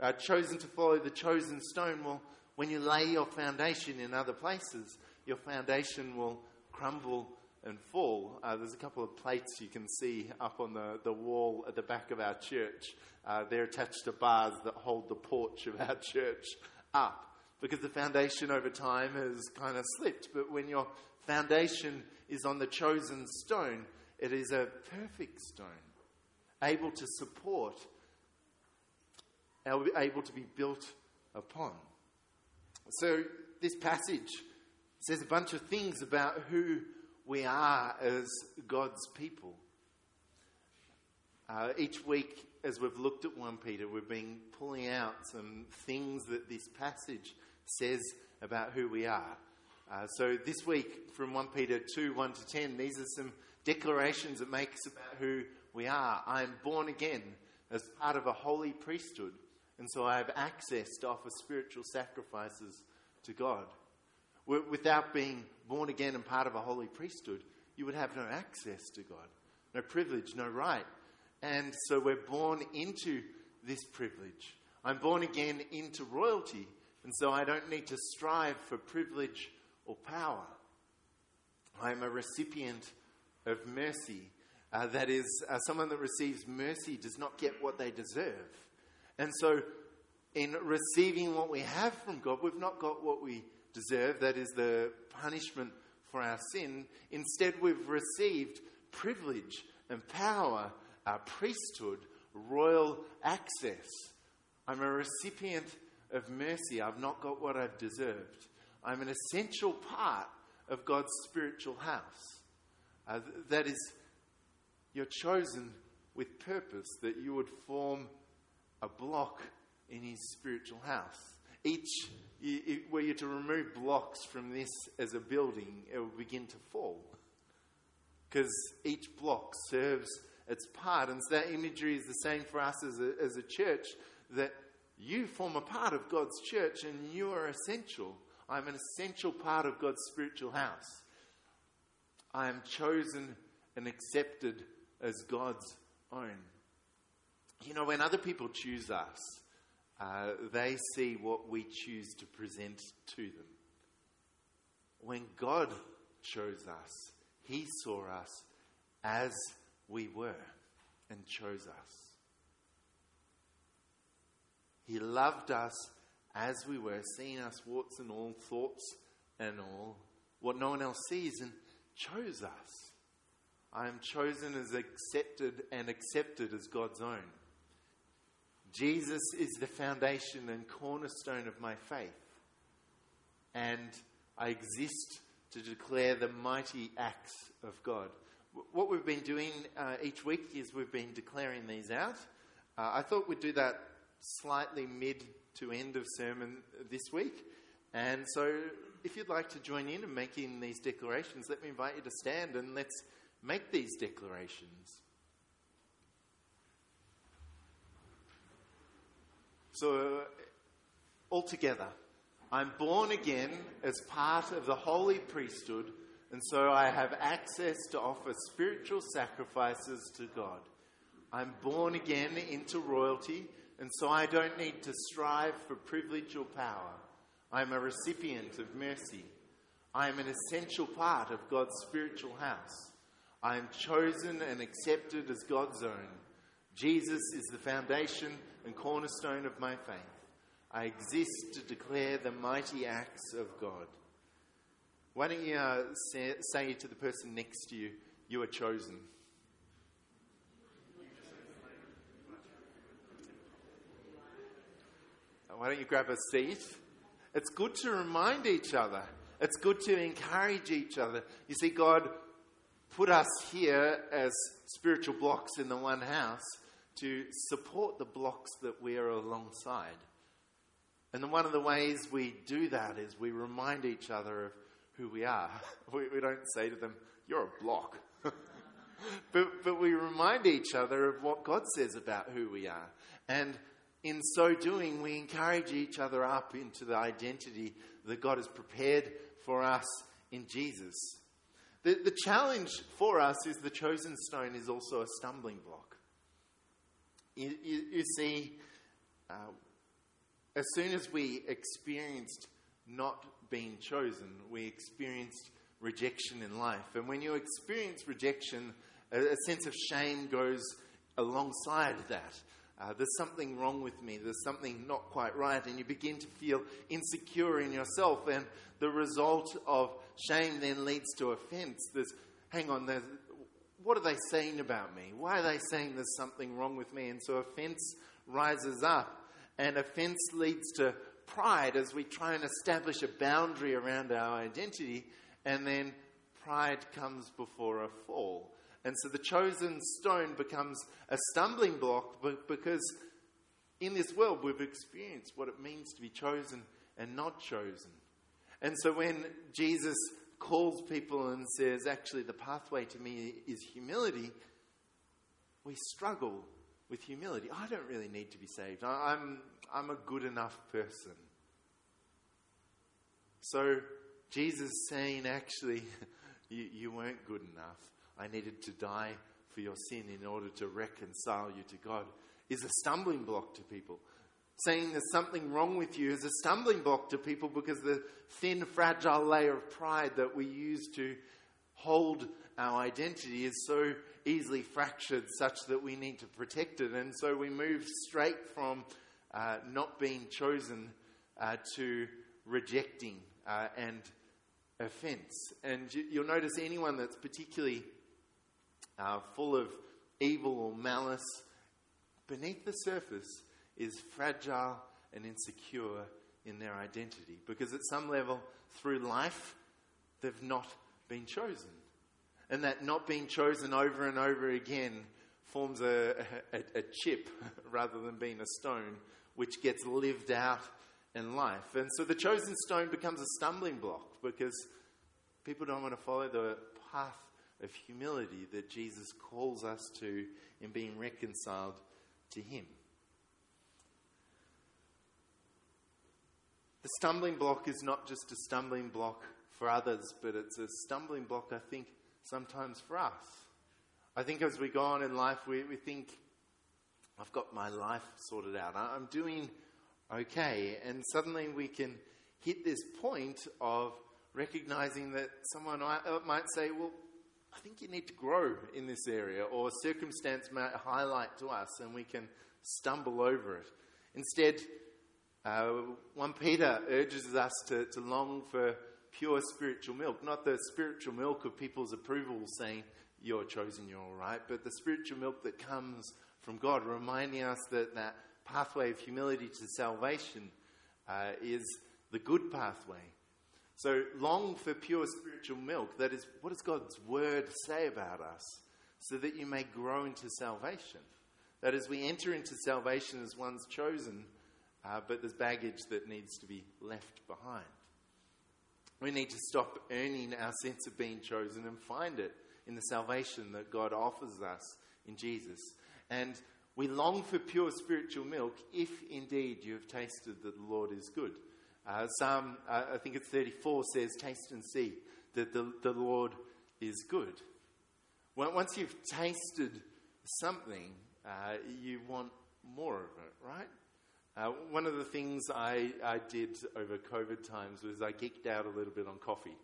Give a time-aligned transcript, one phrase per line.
[0.00, 2.22] Uh, chosen to follow the chosen stone, well,
[2.54, 6.38] when you lay your foundation in other places, your foundation will
[6.70, 7.26] crumble
[7.64, 8.38] and fall.
[8.42, 11.76] Uh, there's a couple of plates you can see up on the, the wall at
[11.76, 12.94] the back of our church.
[13.26, 16.46] Uh, they're attached to bars that hold the porch of our church
[16.94, 17.24] up
[17.60, 20.28] because the foundation over time has kind of slipped.
[20.32, 20.86] But when your
[21.26, 23.84] foundation is on the chosen stone,
[24.18, 25.66] it is a perfect stone,
[26.62, 27.78] able to support,
[29.66, 30.84] able to be built
[31.34, 31.72] upon.
[32.90, 33.22] So,
[33.60, 34.30] this passage
[35.00, 36.80] says a bunch of things about who
[37.28, 38.26] we are as
[38.66, 39.52] God's people.
[41.46, 46.24] Uh, each week as we've looked at 1 Peter, we've been pulling out some things
[46.24, 47.34] that this passage
[47.66, 48.00] says
[48.40, 49.36] about who we are.
[49.92, 53.32] Uh, so this week, from 1 Peter 2 1 to 10, these are some
[53.62, 55.42] declarations it makes about who
[55.74, 56.22] we are.
[56.26, 57.22] I am born again
[57.70, 59.34] as part of a holy priesthood,
[59.78, 62.82] and so I have access to offer spiritual sacrifices
[63.24, 63.66] to God.
[64.48, 67.42] Without being born again and part of a holy priesthood,
[67.76, 69.28] you would have no access to God,
[69.74, 70.86] no privilege, no right.
[71.42, 73.22] And so we're born into
[73.62, 74.56] this privilege.
[74.84, 76.66] I'm born again into royalty,
[77.04, 79.50] and so I don't need to strive for privilege
[79.84, 80.46] or power.
[81.82, 82.90] I'm a recipient
[83.44, 84.30] of mercy.
[84.72, 88.48] Uh, that is, uh, someone that receives mercy does not get what they deserve.
[89.18, 89.62] And so,
[90.34, 93.44] in receiving what we have from God, we've not got what we
[93.78, 94.92] deserve, that is, the
[95.22, 95.70] punishment
[96.10, 96.86] for our sin.
[97.10, 100.70] Instead, we've received privilege and power,
[101.06, 101.98] our priesthood,
[102.34, 103.86] royal access.
[104.66, 105.66] I'm a recipient
[106.12, 106.80] of mercy.
[106.80, 108.46] I've not got what I've deserved.
[108.84, 110.28] I'm an essential part
[110.68, 112.42] of God's spiritual house.
[113.06, 113.92] Uh, that is,
[114.92, 115.72] you're chosen
[116.14, 118.08] with purpose, that you would form
[118.82, 119.42] a block
[119.88, 121.38] in His spiritual house.
[121.64, 122.08] Each,
[122.40, 126.56] you, were you to remove blocks from this as a building, it will begin to
[126.70, 127.00] fall.
[128.28, 128.52] Because
[128.84, 130.08] each block serves
[130.46, 131.08] its part.
[131.08, 133.86] And so that imagery is the same for us as a, as a church
[134.30, 134.52] that
[134.98, 138.14] you form a part of God's church and you are essential.
[138.48, 141.02] I'm an essential part of God's spiritual house.
[142.34, 143.36] I am chosen
[143.76, 144.64] and accepted
[145.00, 145.76] as God's
[146.12, 146.38] own.
[147.64, 149.40] You know, when other people choose us,
[150.00, 152.80] uh, they see what we choose to present
[153.16, 153.46] to them.
[155.00, 155.72] When God
[156.22, 157.12] chose us,
[157.42, 158.42] He saw us
[159.02, 159.32] as
[159.88, 160.44] we were
[161.10, 162.08] and chose us.
[164.86, 165.74] He loved us
[166.34, 168.96] as we were, seeing us warts and all, thoughts
[169.38, 169.96] and all,
[170.40, 171.52] what no one else sees, and
[171.94, 172.90] chose us.
[173.72, 177.22] I am chosen as accepted and accepted as God's own.
[178.72, 182.08] Jesus is the foundation and cornerstone of my faith.
[183.54, 183.90] And
[184.36, 185.20] I exist
[185.52, 188.08] to declare the mighty acts of God.
[188.72, 192.16] What we've been doing uh, each week is we've been declaring these out.
[192.76, 193.80] Uh, I thought we'd do that
[194.20, 195.24] slightly mid
[195.56, 196.58] to end of sermon
[196.90, 197.44] this week.
[197.94, 198.52] And so,
[199.04, 202.10] if you'd like to join in in making these declarations, let me invite you to
[202.10, 203.02] stand and let's
[203.42, 205.00] make these declarations.
[209.80, 210.24] So, uh,
[211.30, 211.86] altogether,
[212.50, 213.50] I'm born again
[213.84, 215.92] as part of the holy priesthood,
[216.32, 220.58] and so I have access to offer spiritual sacrifices to God.
[221.32, 223.44] I'm born again into royalty,
[223.78, 226.94] and so I don't need to strive for privilege or power.
[227.52, 229.24] I'm a recipient of mercy.
[229.94, 232.90] I am an essential part of God's spiritual house.
[233.44, 236.08] I am chosen and accepted as God's own.
[236.74, 238.32] Jesus is the foundation
[238.64, 239.96] and cornerstone of my faith.
[240.70, 243.86] I exist to declare the mighty acts of God.
[245.14, 247.90] Why don't you uh, say, say to the person next to you,
[248.28, 248.98] You are chosen?
[255.56, 256.60] Why don't you grab a seat?
[257.34, 259.02] It's good to remind each other.
[259.40, 261.24] It's good to encourage each other.
[261.48, 262.08] You see, God
[262.96, 264.32] put us here as
[264.66, 266.44] spiritual blocks in the one house
[267.00, 269.96] to support the blocks that we are alongside.
[271.12, 274.52] And then one of the ways we do that is we remind each other of
[274.96, 275.50] who we are.
[275.92, 276.94] We, we don't say to them,
[277.26, 277.96] You're a block.
[279.32, 282.90] but, but we remind each other of what God says about who we are.
[283.26, 283.56] And
[284.02, 287.74] in so doing, we encourage each other up into the identity
[288.04, 289.10] that God has prepared
[289.46, 289.86] for us
[290.30, 290.94] in Jesus.
[291.84, 295.87] The, the challenge for us is the chosen stone is also a stumbling block.
[297.38, 298.54] You, you, you see,
[299.30, 299.34] uh,
[300.56, 302.48] as soon as we experienced
[302.88, 306.96] not being chosen, we experienced rejection in life.
[306.96, 308.74] And when you experience rejection,
[309.12, 310.64] a, a sense of shame goes
[311.16, 312.34] alongside that.
[312.80, 316.26] Uh, there's something wrong with me, there's something not quite right, and you begin to
[316.40, 318.26] feel insecure in yourself.
[318.26, 318.44] And
[318.80, 321.88] the result of shame then leads to offense.
[321.94, 322.12] There's,
[322.48, 323.04] hang on, there's,
[323.88, 325.14] what are they saying about me?
[325.16, 327.08] Why are they saying there's something wrong with me?
[327.08, 327.94] And so offense
[328.26, 330.92] rises up, and offense leads to
[331.24, 335.06] pride as we try and establish a boundary around our identity,
[335.46, 335.94] and then
[336.44, 338.52] pride comes before a fall.
[338.84, 340.78] And so the chosen stone becomes
[341.08, 342.82] a stumbling block because
[343.80, 346.62] in this world we've experienced what it means to be chosen
[346.98, 347.92] and not chosen.
[348.60, 349.96] And so when Jesus
[350.38, 354.30] calls people and says, actually, the pathway to me is humility,
[355.64, 356.44] we struggle
[356.90, 357.48] with humility.
[357.52, 358.82] I don't really need to be saved.
[358.84, 359.38] I'm,
[359.72, 361.12] I'm a good enough person.
[363.40, 363.80] So
[364.30, 365.82] Jesus saying, actually,
[366.48, 367.78] you, you weren't good enough.
[368.18, 369.12] I needed to die
[369.52, 372.04] for your sin in order to reconcile you to God,
[372.48, 373.98] is a stumbling block to people.
[374.64, 378.02] Saying there's something wrong with you is a stumbling block to people because the
[378.40, 381.14] thin, fragile layer of pride that we use to
[381.74, 382.26] hold
[382.58, 386.90] our identity is so easily fractured, such that we need to protect it.
[386.90, 388.84] And so we move straight from
[389.32, 390.90] uh, not being chosen
[391.40, 392.08] uh, to
[392.44, 394.02] rejecting uh, and
[394.80, 395.52] offense.
[395.62, 397.84] And you, will notice anyone that's particularly
[398.98, 399.68] uh, full of
[400.18, 401.42] evil or malice,
[402.26, 403.42] beneath the surface
[403.78, 404.76] is fragile
[405.14, 406.04] and insecure
[406.44, 407.38] in their identity.
[407.46, 408.40] Because at some level,
[408.72, 409.54] through life,
[410.20, 410.66] they've not
[411.08, 411.70] been chosen.
[412.50, 415.04] And that not being chosen over and over again
[415.46, 416.14] forms a,
[416.52, 417.28] a, a chip
[417.70, 418.96] rather than being a stone,
[419.36, 420.62] which gets lived out
[421.14, 421.74] in life.
[421.74, 424.54] And so the chosen stone becomes a stumbling block because
[425.44, 426.56] people don't want to follow the
[426.92, 427.16] path
[427.62, 430.24] of humility that Jesus calls us to
[430.60, 431.74] in being reconciled
[432.30, 432.64] to Him.
[436.88, 439.22] The stumbling block is not just a stumbling block
[439.58, 441.86] for others, but it's a stumbling block, I think,
[442.22, 443.12] sometimes for us.
[444.16, 446.08] I think as we go on in life, we, we think,
[447.20, 448.74] I've got my life sorted out.
[448.74, 449.50] I'm doing
[450.10, 450.78] okay.
[450.82, 451.94] And suddenly we can
[452.40, 453.92] hit this point of
[454.32, 456.92] recognizing that someone uh, might say, Well,
[457.54, 461.80] I think you need to grow in this area, or circumstance might highlight to us,
[461.80, 462.28] and we can
[462.62, 463.66] stumble over it.
[464.14, 464.62] Instead,
[465.48, 465.72] uh,
[466.14, 468.74] 1 Peter urges us to, to long for
[469.12, 472.84] pure spiritual milk, not the spiritual milk of people's approval saying,
[473.22, 477.58] You're chosen, you're all right, but the spiritual milk that comes from God, reminding us
[477.70, 480.50] that that pathway of humility to salvation
[481.08, 481.62] uh, is
[482.12, 482.96] the good pathway.
[483.76, 485.98] So long for pure spiritual milk.
[485.98, 488.42] That is, what does God's word say about us?
[488.98, 491.00] So that you may grow into salvation.
[491.60, 494.24] That as we enter into salvation as one's chosen,
[494.84, 497.64] uh, but there's baggage that needs to be left behind.
[499.00, 502.32] We need to stop earning our sense of being chosen and find it
[502.66, 505.60] in the salvation that God offers us in Jesus.
[506.10, 506.34] And
[506.76, 511.10] we long for pure spiritual milk if indeed you have tasted that the Lord is
[511.14, 511.32] good.
[511.86, 514.94] Uh, Psalm, uh, I think it's 34, says, Taste and see
[515.34, 516.32] that the, the Lord
[516.80, 517.34] is good.
[518.36, 519.80] Once you've tasted
[520.24, 520.92] something,
[521.26, 522.30] uh, you want
[522.76, 523.66] more of it, right?
[524.38, 528.66] Uh, one of the things I, I did over COVID times was I geeked out
[528.66, 529.56] a little bit on coffee.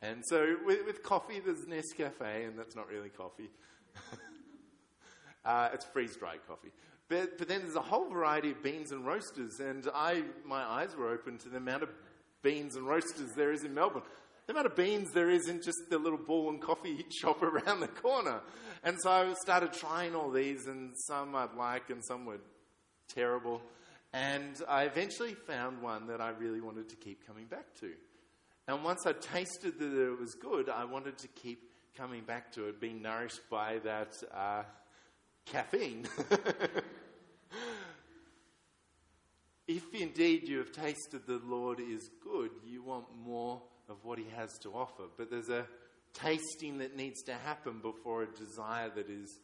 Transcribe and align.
And 0.00 0.22
so 0.26 0.56
with, 0.64 0.86
with 0.86 1.02
coffee, 1.02 1.38
there's 1.44 1.66
Nescafe, 1.66 2.46
and 2.46 2.58
that's 2.58 2.74
not 2.74 2.88
really 2.88 3.10
coffee. 3.10 3.50
Uh, 5.44 5.68
it's 5.72 5.84
freeze 5.84 6.16
dried 6.16 6.40
coffee. 6.48 6.72
But, 7.08 7.38
but 7.38 7.46
then 7.46 7.60
there's 7.60 7.76
a 7.76 7.80
whole 7.80 8.08
variety 8.08 8.50
of 8.50 8.64
beans 8.64 8.90
and 8.90 9.06
roasters, 9.06 9.60
and 9.60 9.86
I, 9.94 10.24
my 10.44 10.60
eyes 10.60 10.96
were 10.96 11.08
open 11.08 11.38
to 11.38 11.48
the 11.48 11.58
amount 11.58 11.84
of 11.84 11.90
beans 12.42 12.74
and 12.74 12.84
roasters 12.84 13.30
there 13.36 13.52
is 13.52 13.62
in 13.62 13.72
Melbourne. 13.72 14.02
The 14.48 14.54
amount 14.54 14.66
of 14.66 14.74
beans 14.74 15.12
there 15.14 15.30
is 15.30 15.48
in 15.48 15.62
just 15.62 15.78
the 15.88 15.98
little 15.98 16.18
ball 16.18 16.50
and 16.50 16.60
coffee 16.60 17.06
shop 17.20 17.44
around 17.44 17.78
the 17.78 17.86
corner. 17.86 18.40
And 18.82 18.96
so 19.00 19.08
I 19.08 19.32
started 19.34 19.72
trying 19.72 20.16
all 20.16 20.32
these, 20.32 20.66
and 20.66 20.94
some 21.06 21.36
I'd 21.36 21.54
like, 21.56 21.90
and 21.90 22.04
some 22.04 22.26
were 22.26 22.40
terrible. 23.14 23.62
And 24.16 24.62
I 24.66 24.84
eventually 24.84 25.34
found 25.34 25.82
one 25.82 26.06
that 26.06 26.22
I 26.22 26.30
really 26.30 26.62
wanted 26.62 26.88
to 26.88 26.96
keep 26.96 27.26
coming 27.26 27.44
back 27.44 27.74
to. 27.80 27.92
And 28.66 28.82
once 28.82 29.04
I 29.04 29.12
tasted 29.12 29.78
that 29.78 29.92
it 29.92 30.18
was 30.18 30.34
good, 30.34 30.70
I 30.70 30.86
wanted 30.86 31.18
to 31.18 31.28
keep 31.28 31.70
coming 31.94 32.22
back 32.22 32.50
to 32.52 32.68
it, 32.68 32.80
being 32.80 33.02
nourished 33.02 33.42
by 33.50 33.78
that. 33.84 34.16
Uh, 34.34 34.62
caffeine. 35.46 36.06
if 39.68 39.94
indeed 39.94 40.48
you 40.48 40.58
have 40.58 40.72
tasted 40.72 41.26
the 41.26 41.40
Lord 41.44 41.80
is 41.80 42.10
good, 42.22 42.50
you 42.64 42.82
want 42.82 43.06
more 43.24 43.62
of 43.88 43.96
what 44.02 44.18
he 44.18 44.26
has 44.34 44.58
to 44.58 44.70
offer. 44.70 45.04
But 45.16 45.30
there's 45.30 45.48
a 45.48 45.66
tasting 46.12 46.78
that 46.78 46.96
needs 46.96 47.22
to 47.24 47.34
happen 47.34 47.80
before 47.80 48.22
a 48.24 48.26
desire 48.26 48.90
that 48.94 49.08
is 49.08 49.38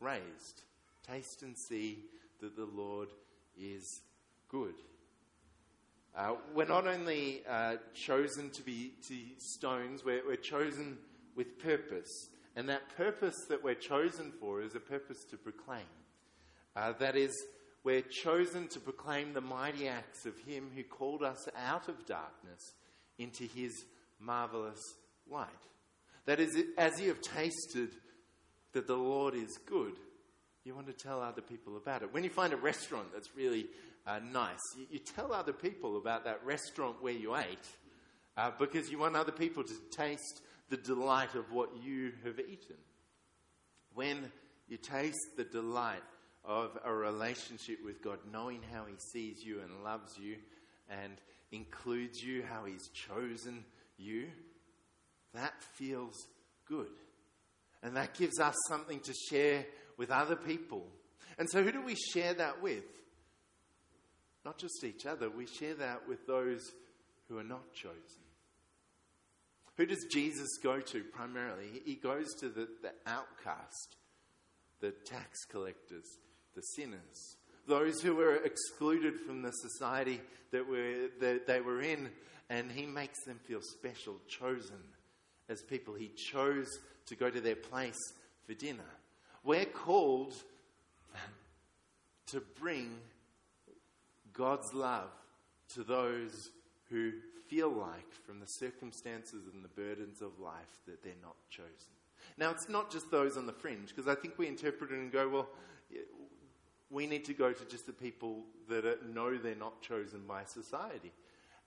raised. 0.00 0.62
Taste 1.06 1.42
and 1.42 1.56
see 1.68 2.04
that 2.40 2.56
the 2.56 2.68
Lord 2.72 3.08
is 3.60 4.00
good. 4.48 4.74
Uh, 6.16 6.34
we're 6.54 6.66
not 6.66 6.86
only 6.86 7.42
uh, 7.48 7.76
chosen 7.94 8.50
to 8.50 8.62
be 8.62 8.92
to 9.06 9.14
stones, 9.38 10.04
we're, 10.04 10.22
we're 10.26 10.36
chosen 10.36 10.98
with 11.36 11.58
purpose. 11.58 12.30
And 12.56 12.68
that 12.68 12.96
purpose 12.96 13.36
that 13.48 13.62
we're 13.62 13.74
chosen 13.74 14.32
for 14.40 14.60
is 14.60 14.74
a 14.74 14.80
purpose 14.80 15.24
to 15.30 15.36
proclaim. 15.36 15.86
Uh, 16.74 16.92
that 16.98 17.16
is, 17.16 17.32
we're 17.84 18.02
chosen 18.02 18.66
to 18.68 18.80
proclaim 18.80 19.32
the 19.32 19.40
mighty 19.40 19.86
acts 19.86 20.26
of 20.26 20.36
Him 20.40 20.70
who 20.74 20.82
called 20.82 21.22
us 21.22 21.48
out 21.56 21.88
of 21.88 22.04
darkness 22.06 22.72
into 23.18 23.44
His 23.44 23.84
marvelous 24.18 24.82
light. 25.30 25.46
That 26.26 26.40
is, 26.40 26.56
as 26.76 27.00
you 27.00 27.08
have 27.08 27.20
tasted 27.20 27.90
that 28.72 28.86
the 28.86 28.96
Lord 28.96 29.34
is 29.34 29.58
good, 29.66 29.94
you 30.68 30.74
want 30.74 30.86
to 30.86 30.92
tell 30.92 31.22
other 31.22 31.40
people 31.40 31.78
about 31.78 32.02
it. 32.02 32.12
When 32.12 32.22
you 32.24 32.28
find 32.28 32.52
a 32.52 32.56
restaurant 32.58 33.06
that's 33.10 33.34
really 33.34 33.68
uh, 34.06 34.20
nice, 34.30 34.58
you, 34.76 34.84
you, 34.90 34.98
tell 34.98 35.32
other 35.32 35.54
people 35.54 35.96
about 35.96 36.24
that 36.24 36.44
restaurant 36.44 36.96
where 37.00 37.14
you 37.14 37.34
ate 37.34 37.66
uh, 38.36 38.50
because 38.58 38.90
you 38.90 38.98
want 38.98 39.16
other 39.16 39.32
people 39.32 39.64
to 39.64 39.72
taste 39.90 40.42
the 40.68 40.76
delight 40.76 41.34
of 41.34 41.50
what 41.52 41.70
you 41.82 42.12
have 42.22 42.38
eaten. 42.38 42.76
When 43.94 44.30
you 44.68 44.76
taste 44.76 45.38
the 45.38 45.44
delight 45.44 46.02
of 46.44 46.78
a 46.84 46.92
relationship 46.92 47.78
with 47.82 48.02
God, 48.02 48.18
knowing 48.30 48.60
how 48.70 48.84
He 48.84 48.96
sees 49.10 49.42
you 49.42 49.60
and 49.60 49.82
loves 49.82 50.18
you 50.18 50.36
and 50.90 51.14
includes 51.50 52.22
you, 52.22 52.42
how 52.42 52.66
He's 52.66 52.88
chosen 52.88 53.64
you, 53.96 54.26
that 55.32 55.54
feels 55.76 56.26
good. 56.66 56.90
And 57.82 57.96
that 57.96 58.12
gives 58.18 58.38
us 58.38 58.54
something 58.68 59.00
to 59.00 59.14
share 59.30 59.64
with 59.98 60.10
other 60.10 60.36
people. 60.36 60.86
And 61.38 61.50
so, 61.50 61.62
who 61.62 61.72
do 61.72 61.82
we 61.82 61.94
share 61.94 62.32
that 62.34 62.62
with? 62.62 62.84
Not 64.44 64.56
just 64.56 64.82
each 64.84 65.04
other, 65.04 65.28
we 65.28 65.46
share 65.46 65.74
that 65.74 66.08
with 66.08 66.26
those 66.26 66.72
who 67.28 67.36
are 67.36 67.44
not 67.44 67.74
chosen. 67.74 67.98
Who 69.76 69.86
does 69.86 70.06
Jesus 70.10 70.48
go 70.62 70.80
to 70.80 71.04
primarily? 71.04 71.66
He 71.84 71.94
goes 71.94 72.26
to 72.40 72.48
the, 72.48 72.68
the 72.82 72.92
outcast, 73.06 73.96
the 74.80 74.92
tax 75.06 75.44
collectors, 75.44 76.04
the 76.54 76.62
sinners, 76.62 77.36
those 77.66 78.00
who 78.00 78.16
were 78.16 78.36
excluded 78.36 79.20
from 79.26 79.42
the 79.42 79.52
society 79.52 80.20
that, 80.50 80.66
were, 80.66 81.08
that 81.20 81.46
they 81.46 81.60
were 81.60 81.82
in, 81.82 82.10
and 82.48 82.72
he 82.72 82.86
makes 82.86 83.22
them 83.24 83.38
feel 83.46 83.60
special, 83.62 84.16
chosen 84.26 84.80
as 85.48 85.62
people. 85.62 85.94
He 85.94 86.08
chose 86.08 86.66
to 87.06 87.14
go 87.14 87.30
to 87.30 87.40
their 87.40 87.56
place 87.56 87.98
for 88.46 88.54
dinner. 88.54 88.82
We're 89.44 89.64
called 89.64 90.34
um, 91.14 91.20
to 92.28 92.42
bring 92.60 92.90
God's 94.32 94.72
love 94.74 95.10
to 95.74 95.82
those 95.82 96.50
who 96.90 97.12
feel 97.48 97.70
like, 97.70 98.12
from 98.26 98.40
the 98.40 98.46
circumstances 98.46 99.42
and 99.52 99.64
the 99.64 99.68
burdens 99.68 100.20
of 100.20 100.38
life, 100.38 100.80
that 100.86 101.02
they're 101.02 101.12
not 101.22 101.36
chosen. 101.48 101.70
Now, 102.36 102.50
it's 102.50 102.68
not 102.68 102.90
just 102.90 103.10
those 103.10 103.36
on 103.36 103.46
the 103.46 103.52
fringe, 103.52 103.88
because 103.88 104.08
I 104.08 104.14
think 104.14 104.38
we 104.38 104.46
interpret 104.46 104.90
it 104.90 104.98
and 104.98 105.10
go, 105.10 105.28
well, 105.28 105.48
we 106.90 107.06
need 107.06 107.24
to 107.26 107.34
go 107.34 107.52
to 107.52 107.64
just 107.66 107.86
the 107.86 107.92
people 107.92 108.44
that 108.68 109.06
know 109.14 109.36
they're 109.36 109.54
not 109.54 109.80
chosen 109.82 110.22
by 110.26 110.44
society. 110.44 111.12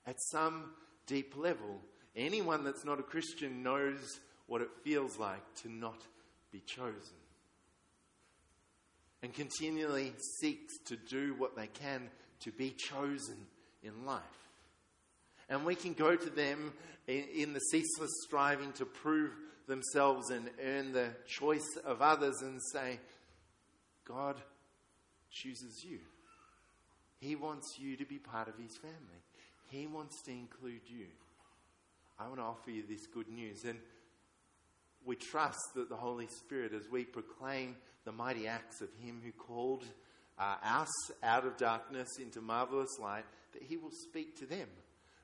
At 0.05 0.17
some 0.31 0.71
deep 1.07 1.35
level, 1.37 1.79
anyone 2.15 2.63
that's 2.63 2.85
not 2.85 2.99
a 2.99 3.03
Christian 3.03 3.63
knows 3.63 4.19
what 4.47 4.61
it 4.61 4.69
feels 4.83 5.17
like 5.17 5.43
to 5.61 5.69
not 5.71 6.01
be 6.51 6.59
chosen 6.65 7.20
and 9.23 9.33
continually 9.33 10.13
seeks 10.39 10.77
to 10.85 10.95
do 10.95 11.35
what 11.37 11.55
they 11.55 11.67
can 11.67 12.09
to 12.41 12.51
be 12.51 12.71
chosen 12.71 13.37
in 13.83 14.05
life. 14.05 14.21
And 15.49 15.65
we 15.65 15.75
can 15.75 15.93
go 15.93 16.15
to 16.15 16.29
them 16.29 16.73
in, 17.07 17.23
in, 17.35 17.53
the 17.53 17.59
ceaseless 17.59 18.11
striving 18.23 18.71
to 18.73 18.85
prove 18.85 19.31
themselves 19.67 20.29
and 20.29 20.49
earn 20.63 20.93
the 20.93 21.09
choice 21.27 21.77
of 21.85 22.01
others 22.01 22.41
and 22.41 22.59
say, 22.71 22.99
God 24.05 24.37
chooses 25.29 25.83
you. 25.83 25.99
He 27.19 27.35
wants 27.35 27.75
you 27.77 27.97
to 27.97 28.05
be 28.05 28.17
part 28.17 28.47
of 28.47 28.57
His 28.57 28.77
family, 28.77 29.21
He 29.67 29.87
wants 29.87 30.21
to 30.23 30.31
include 30.31 30.81
you. 30.87 31.07
I 32.19 32.27
want 32.27 32.37
to 32.37 32.43
offer 32.43 32.69
you 32.69 32.83
this 32.87 33.07
good 33.07 33.29
news. 33.29 33.63
And 33.63 33.79
we 35.05 35.15
trust 35.15 35.59
that 35.75 35.89
the 35.89 35.95
Holy 35.95 36.27
Spirit, 36.27 36.73
as 36.73 36.89
we 36.89 37.03
proclaim 37.03 37.75
the 38.05 38.11
mighty 38.11 38.47
acts 38.47 38.81
of 38.81 38.89
Him 38.99 39.21
who 39.23 39.31
called 39.31 39.85
uh, 40.37 40.55
us 40.63 41.11
out 41.23 41.45
of 41.45 41.57
darkness 41.57 42.07
into 42.19 42.41
marvelous 42.41 42.97
light, 42.99 43.25
that 43.53 43.63
He 43.63 43.77
will 43.77 43.91
speak 43.91 44.37
to 44.39 44.45
them. 44.45 44.67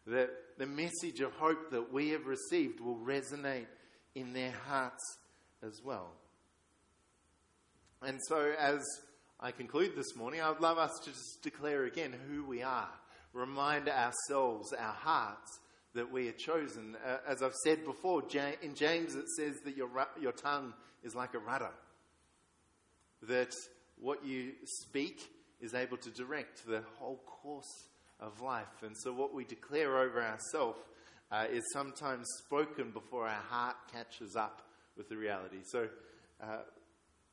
That 0.05 0.29
the 0.57 0.65
message 0.65 1.19
of 1.19 1.33
hope 1.33 1.71
that 1.71 1.91
we 1.91 2.09
have 2.09 2.27
received 2.27 2.79
will 2.79 2.97
resonate 2.97 3.67
in 4.15 4.33
their 4.33 4.53
hearts 4.67 5.03
as 5.61 5.81
well. 5.83 6.11
And 8.01 8.19
so, 8.27 8.53
as 8.57 8.79
I 9.39 9.51
conclude 9.51 9.95
this 9.95 10.15
morning, 10.15 10.41
I 10.41 10.49
would 10.49 10.61
love 10.61 10.77
us 10.77 10.91
to 11.03 11.09
just 11.09 11.41
declare 11.43 11.85
again 11.85 12.15
who 12.29 12.45
we 12.45 12.63
are, 12.63 12.89
remind 13.33 13.89
ourselves, 13.89 14.71
our 14.73 14.93
hearts, 14.93 15.59
that 15.93 16.11
we 16.11 16.27
are 16.27 16.33
chosen. 16.33 16.95
Uh, 17.05 17.17
as 17.27 17.41
I've 17.41 17.55
said 17.63 17.83
before, 17.83 18.23
in 18.61 18.75
James 18.75 19.15
it 19.15 19.27
says 19.37 19.59
that 19.65 19.75
your, 19.75 19.89
your 20.21 20.31
tongue 20.31 20.73
is 21.03 21.15
like 21.15 21.33
a 21.33 21.39
rudder, 21.39 21.71
that 23.23 23.53
what 23.99 24.25
you 24.25 24.51
speak 24.63 25.31
is 25.59 25.73
able 25.73 25.97
to 25.97 26.09
direct 26.11 26.67
the 26.67 26.83
whole 26.99 27.19
course 27.25 27.89
of 28.19 28.41
life. 28.41 28.83
And 28.83 28.95
so, 28.97 29.13
what 29.13 29.33
we 29.33 29.43
declare 29.43 29.97
over 29.97 30.21
ourselves 30.21 30.79
uh, 31.31 31.45
is 31.51 31.63
sometimes 31.73 32.27
spoken 32.45 32.91
before 32.91 33.27
our 33.27 33.41
heart 33.49 33.75
catches 33.91 34.35
up 34.35 34.61
with 34.95 35.09
the 35.09 35.17
reality. 35.17 35.57
So, 35.63 35.87
uh, 36.41 36.59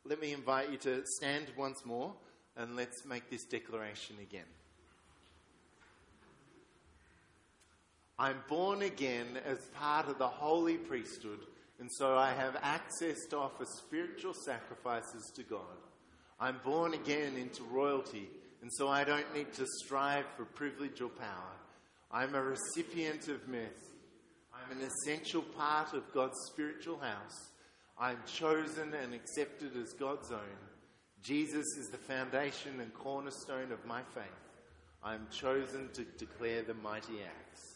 let 0.04 0.20
me 0.20 0.32
invite 0.32 0.70
you 0.70 0.78
to 0.78 1.02
stand 1.18 1.46
once 1.56 1.84
more 1.84 2.14
and 2.56 2.76
let's 2.76 3.04
make 3.06 3.30
this 3.30 3.44
declaration 3.44 4.16
again. 4.22 4.44
I'm 8.18 8.38
born 8.48 8.82
again 8.82 9.38
as 9.44 9.58
part 9.74 10.08
of 10.08 10.18
the 10.18 10.28
holy 10.28 10.76
priesthood, 10.76 11.40
and 11.80 11.90
so 11.92 12.16
I 12.16 12.32
have 12.32 12.56
access 12.62 13.16
to 13.30 13.38
offer 13.38 13.64
spiritual 13.64 14.34
sacrifices 14.34 15.32
to 15.34 15.42
God. 15.42 15.60
I'm 16.38 16.60
born 16.64 16.94
again 16.94 17.36
into 17.36 17.64
royalty, 17.64 18.28
and 18.62 18.70
so 18.74 18.86
I 18.86 19.02
don't 19.02 19.34
need 19.34 19.52
to 19.54 19.66
strive 19.66 20.26
for 20.36 20.44
privilege 20.44 21.00
or 21.00 21.08
power. 21.08 21.52
I'm 22.12 22.36
a 22.36 22.42
recipient 22.42 23.26
of 23.26 23.48
mercy. 23.48 23.72
I'm 24.54 24.78
an 24.78 24.86
essential 24.86 25.42
part 25.42 25.92
of 25.92 26.12
God's 26.12 26.38
spiritual 26.52 26.98
house. 26.98 27.50
I'm 27.98 28.18
chosen 28.26 28.94
and 28.94 29.12
accepted 29.12 29.76
as 29.76 29.92
God's 29.92 30.30
own. 30.30 30.58
Jesus 31.22 31.66
is 31.76 31.88
the 31.88 31.98
foundation 31.98 32.80
and 32.80 32.94
cornerstone 32.94 33.72
of 33.72 33.84
my 33.86 34.02
faith. 34.14 34.24
I 35.02 35.14
am 35.14 35.26
chosen 35.32 35.88
to 35.94 36.04
declare 36.18 36.62
the 36.62 36.74
mighty 36.74 37.20
acts. 37.24 37.73